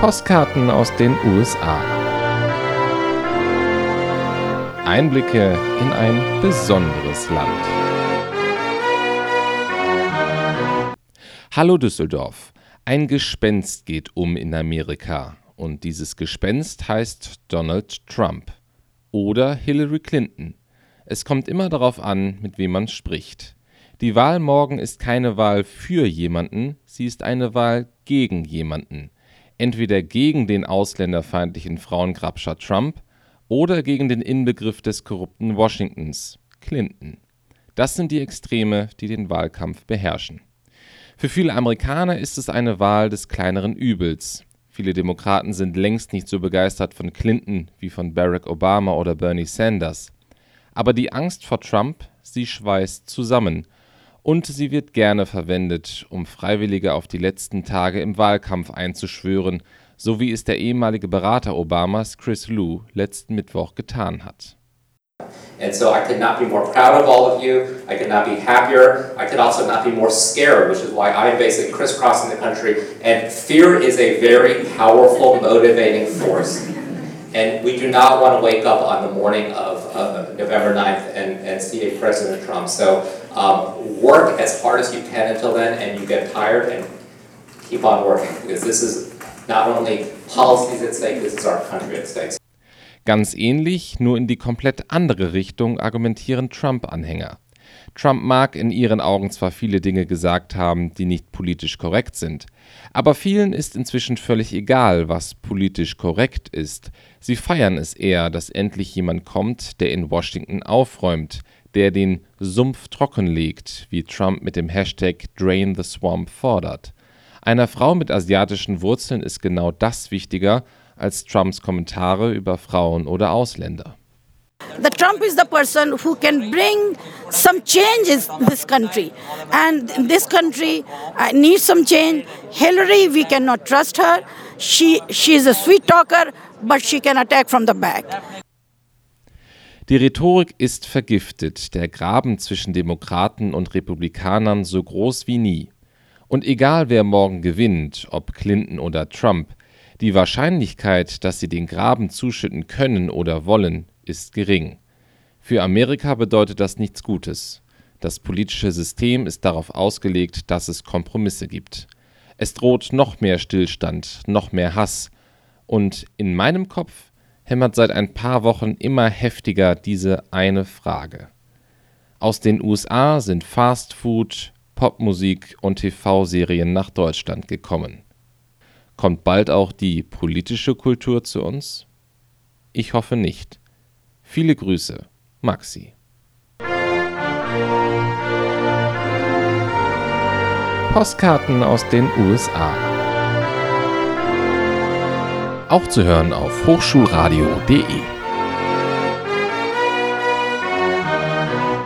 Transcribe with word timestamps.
Postkarten 0.00 0.70
aus 0.70 0.94
den 0.94 1.12
USA. 1.26 1.82
Einblicke 4.84 5.58
in 5.80 5.92
ein 5.92 6.40
besonderes 6.40 7.28
Land. 7.30 7.66
Hallo 11.50 11.78
Düsseldorf. 11.78 12.52
Ein 12.84 13.08
Gespenst 13.08 13.86
geht 13.86 14.10
um 14.14 14.36
in 14.36 14.54
Amerika. 14.54 15.36
Und 15.56 15.82
dieses 15.82 16.14
Gespenst 16.14 16.86
heißt 16.86 17.40
Donald 17.48 18.06
Trump 18.06 18.52
oder 19.10 19.56
Hillary 19.56 19.98
Clinton. 19.98 20.54
Es 21.06 21.24
kommt 21.24 21.48
immer 21.48 21.68
darauf 21.68 21.98
an, 21.98 22.38
mit 22.40 22.56
wem 22.56 22.70
man 22.70 22.86
spricht. 22.86 23.56
Die 24.00 24.14
Wahl 24.14 24.38
morgen 24.38 24.78
ist 24.78 25.00
keine 25.00 25.36
Wahl 25.36 25.64
für 25.64 26.06
jemanden, 26.06 26.76
sie 26.84 27.06
ist 27.06 27.24
eine 27.24 27.52
Wahl 27.52 27.88
gegen 28.04 28.44
jemanden 28.44 29.10
entweder 29.58 30.02
gegen 30.02 30.46
den 30.46 30.64
ausländerfeindlichen 30.64 31.78
Frauengrabscher 31.78 32.56
Trump 32.56 33.02
oder 33.48 33.82
gegen 33.82 34.08
den 34.08 34.22
Inbegriff 34.22 34.80
des 34.80 35.04
korrupten 35.04 35.56
Washingtons, 35.56 36.38
Clinton. 36.60 37.18
Das 37.74 37.94
sind 37.94 38.12
die 38.12 38.20
Extreme, 38.20 38.88
die 39.00 39.08
den 39.08 39.30
Wahlkampf 39.30 39.84
beherrschen. 39.84 40.40
Für 41.16 41.28
viele 41.28 41.54
Amerikaner 41.54 42.18
ist 42.18 42.38
es 42.38 42.48
eine 42.48 42.78
Wahl 42.78 43.08
des 43.08 43.28
kleineren 43.28 43.74
Übels. 43.74 44.44
Viele 44.68 44.92
Demokraten 44.92 45.52
sind 45.52 45.76
längst 45.76 46.12
nicht 46.12 46.28
so 46.28 46.38
begeistert 46.38 46.94
von 46.94 47.12
Clinton 47.12 47.70
wie 47.78 47.90
von 47.90 48.14
Barack 48.14 48.46
Obama 48.46 48.92
oder 48.92 49.16
Bernie 49.16 49.44
Sanders. 49.44 50.12
Aber 50.72 50.92
die 50.92 51.12
Angst 51.12 51.44
vor 51.44 51.60
Trump, 51.60 52.04
sie 52.22 52.46
schweißt 52.46 53.10
zusammen 53.10 53.66
und 54.28 54.44
sie 54.44 54.70
wird 54.70 54.92
gerne 54.92 55.24
verwendet, 55.24 56.04
um 56.10 56.26
Freiwillige 56.26 56.92
auf 56.92 57.08
die 57.08 57.16
letzten 57.16 57.64
Tage 57.64 58.02
im 58.02 58.18
Wahlkampf 58.18 58.70
einzuschwören, 58.70 59.62
so 59.96 60.20
wie 60.20 60.32
es 60.32 60.44
der 60.44 60.58
ehemalige 60.58 61.08
Berater 61.08 61.56
Obamas 61.56 62.18
Chris 62.18 62.46
Lu 62.48 62.82
letzten 62.92 63.34
Mittwoch 63.34 63.74
getan 63.74 64.26
hat. 64.26 64.58
And 65.58 65.74
so 65.74 65.94
I 65.94 66.00
could 66.06 66.20
not 66.20 66.38
be 66.38 66.44
more 66.44 66.70
proud 66.70 67.02
of 67.02 67.08
all 67.08 67.34
of 67.34 67.42
you. 67.42 67.62
I 67.88 67.96
could 67.96 68.10
not 68.10 68.26
be 68.26 68.36
happier. 68.36 69.14
I 69.16 69.24
could 69.24 69.40
also 69.40 69.66
not 69.66 69.82
be 69.82 69.90
more 69.90 70.10
scared, 70.10 70.68
which 70.68 70.84
is 70.84 70.92
why 70.92 71.10
I'm 71.10 71.38
basically 71.38 71.72
crisscrossing 71.72 72.28
the 72.28 72.36
country. 72.36 72.76
And 73.02 73.32
fear 73.32 73.80
is 73.80 73.98
a 73.98 74.20
very 74.20 74.66
powerful 74.76 75.40
motivating 75.40 76.06
force. 76.06 76.77
And 77.34 77.64
we 77.64 77.76
do 77.76 77.90
not 77.90 78.22
want 78.22 78.38
to 78.38 78.42
wake 78.42 78.64
up 78.64 78.80
on 78.80 79.06
the 79.06 79.12
morning 79.12 79.52
of 79.52 79.84
uh, 79.94 80.32
November 80.32 80.74
9th 80.74 81.12
and, 81.14 81.46
and 81.46 81.60
see 81.60 81.82
a 81.82 81.98
President 81.98 82.44
Trump. 82.44 82.68
So 82.68 83.04
um, 83.34 84.00
work 84.00 84.40
as 84.40 84.62
hard 84.62 84.80
as 84.80 84.94
you 84.94 85.02
can 85.02 85.34
until 85.34 85.52
then, 85.52 85.78
and 85.78 86.00
you 86.00 86.06
get 86.06 86.32
tired, 86.32 86.70
and 86.70 86.86
keep 87.68 87.84
on 87.84 88.06
working 88.06 88.34
because 88.42 88.62
this 88.62 88.82
is 88.82 89.14
not 89.46 89.68
only 89.68 90.10
policies 90.28 90.82
at 90.82 90.94
stake, 90.94 91.22
this 91.22 91.34
is 91.34 91.46
our 91.46 91.60
country 91.64 91.96
at 91.96 92.08
stake. 92.08 92.32
Ganz 93.04 93.34
ähnlich, 93.34 94.00
nur 94.00 94.18
in 94.18 94.26
die 94.26 94.36
komplett 94.36 94.84
andere 94.88 95.32
Richtung 95.32 95.80
argumentieren 95.80 96.50
Trump-Anhänger. 96.50 97.38
Trump 97.94 98.22
mag 98.22 98.54
in 98.54 98.70
ihren 98.70 99.00
Augen 99.00 99.30
zwar 99.30 99.50
viele 99.50 99.80
Dinge 99.80 100.06
gesagt 100.06 100.54
haben, 100.54 100.94
die 100.94 101.04
nicht 101.04 101.32
politisch 101.32 101.78
korrekt 101.78 102.16
sind, 102.16 102.46
aber 102.92 103.14
vielen 103.14 103.52
ist 103.52 103.76
inzwischen 103.76 104.16
völlig 104.16 104.52
egal, 104.52 105.08
was 105.08 105.34
politisch 105.34 105.96
korrekt 105.96 106.48
ist. 106.48 106.90
Sie 107.20 107.36
feiern 107.36 107.76
es 107.76 107.94
eher, 107.94 108.30
dass 108.30 108.50
endlich 108.50 108.94
jemand 108.94 109.24
kommt, 109.24 109.80
der 109.80 109.92
in 109.92 110.10
Washington 110.10 110.62
aufräumt, 110.62 111.40
der 111.74 111.90
den 111.90 112.24
Sumpf 112.38 112.88
trockenlegt, 112.88 113.86
wie 113.90 114.02
Trump 114.02 114.42
mit 114.42 114.56
dem 114.56 114.68
Hashtag 114.68 115.24
Drain 115.36 115.74
the 115.74 115.82
Swamp 115.82 116.30
fordert. 116.30 116.94
Einer 117.42 117.68
Frau 117.68 117.94
mit 117.94 118.10
asiatischen 118.10 118.82
Wurzeln 118.82 119.22
ist 119.22 119.40
genau 119.40 119.70
das 119.70 120.10
wichtiger 120.10 120.64
als 120.96 121.24
Trumps 121.24 121.60
Kommentare 121.60 122.32
über 122.32 122.58
Frauen 122.58 123.06
oder 123.06 123.30
Ausländer. 123.30 123.97
The 124.78 124.90
Trump 124.90 125.22
is 125.22 125.34
the 125.34 125.44
person 125.44 125.98
who 125.98 126.14
can 126.16 126.50
bring 126.50 126.96
some 127.30 127.62
change 127.62 128.08
in 128.08 128.20
this 128.46 128.64
country. 128.64 129.12
And 129.52 129.88
this 130.08 130.26
country 130.26 130.84
uh, 131.16 131.32
needs 131.32 131.64
some 131.64 131.84
change. 131.84 132.26
Hillary, 132.50 133.08
we 133.08 133.24
cannot 133.24 133.66
trust 133.66 133.96
her. 133.96 134.22
She, 134.58 135.00
she 135.10 135.34
is 135.34 135.46
a 135.46 135.54
sweet 135.54 135.86
talker, 135.86 136.32
but 136.62 136.82
she 136.82 137.00
can 137.00 137.16
attack 137.16 137.48
from 137.48 137.66
the 137.66 137.74
back. 137.74 138.04
Die 139.88 139.96
Rhetorik 139.96 140.54
ist 140.58 140.86
vergiftet, 140.86 141.74
der 141.74 141.88
Graben 141.88 142.38
zwischen 142.38 142.74
Demokraten 142.74 143.54
und 143.54 143.74
Republikanern 143.74 144.64
so 144.64 144.82
groß 144.82 145.26
wie 145.26 145.38
nie. 145.38 145.70
Und 146.28 146.44
egal 146.44 146.90
wer 146.90 147.04
morgen 147.04 147.40
gewinnt, 147.42 148.06
ob 148.10 148.34
Clinton 148.34 148.78
oder 148.78 149.08
Trump, 149.08 149.48
die 150.02 150.14
Wahrscheinlichkeit, 150.14 151.24
dass 151.24 151.40
sie 151.40 151.48
den 151.48 151.66
Graben 151.66 152.10
zuschütten 152.10 152.66
können 152.66 153.08
oder 153.08 153.46
wollen, 153.46 153.86
ist 154.08 154.32
gering. 154.32 154.78
Für 155.40 155.62
Amerika 155.62 156.14
bedeutet 156.14 156.60
das 156.60 156.78
nichts 156.78 157.02
Gutes. 157.02 157.62
Das 158.00 158.20
politische 158.20 158.70
System 158.70 159.26
ist 159.26 159.44
darauf 159.44 159.70
ausgelegt, 159.70 160.50
dass 160.50 160.68
es 160.68 160.84
Kompromisse 160.84 161.48
gibt. 161.48 161.88
Es 162.36 162.54
droht 162.54 162.92
noch 162.92 163.20
mehr 163.20 163.38
Stillstand, 163.38 164.22
noch 164.26 164.52
mehr 164.52 164.74
Hass. 164.74 165.10
Und 165.66 166.04
in 166.16 166.34
meinem 166.34 166.68
Kopf 166.68 167.12
hämmert 167.42 167.74
seit 167.74 167.90
ein 167.90 168.14
paar 168.14 168.44
Wochen 168.44 168.72
immer 168.72 169.08
heftiger 169.08 169.74
diese 169.74 170.32
eine 170.32 170.64
Frage. 170.64 171.28
Aus 172.20 172.40
den 172.40 172.62
USA 172.62 173.20
sind 173.20 173.42
Fast 173.42 173.94
Food, 173.94 174.52
Popmusik 174.74 175.56
und 175.60 175.76
TV-Serien 175.76 176.72
nach 176.72 176.90
Deutschland 176.90 177.48
gekommen. 177.48 178.02
Kommt 178.96 179.24
bald 179.24 179.50
auch 179.50 179.72
die 179.72 180.02
politische 180.02 180.74
Kultur 180.74 181.24
zu 181.24 181.42
uns? 181.42 181.86
Ich 182.72 182.92
hoffe 182.92 183.16
nicht. 183.16 183.60
Viele 184.30 184.54
Grüße, 184.54 185.06
Maxi. 185.40 185.94
Postkarten 190.92 191.62
aus 191.62 191.88
den 191.88 192.06
USA. 192.18 192.74
Auch 195.70 195.88
zu 195.88 196.04
hören 196.04 196.34
auf 196.34 196.66
hochschulradio.de. 196.66 198.17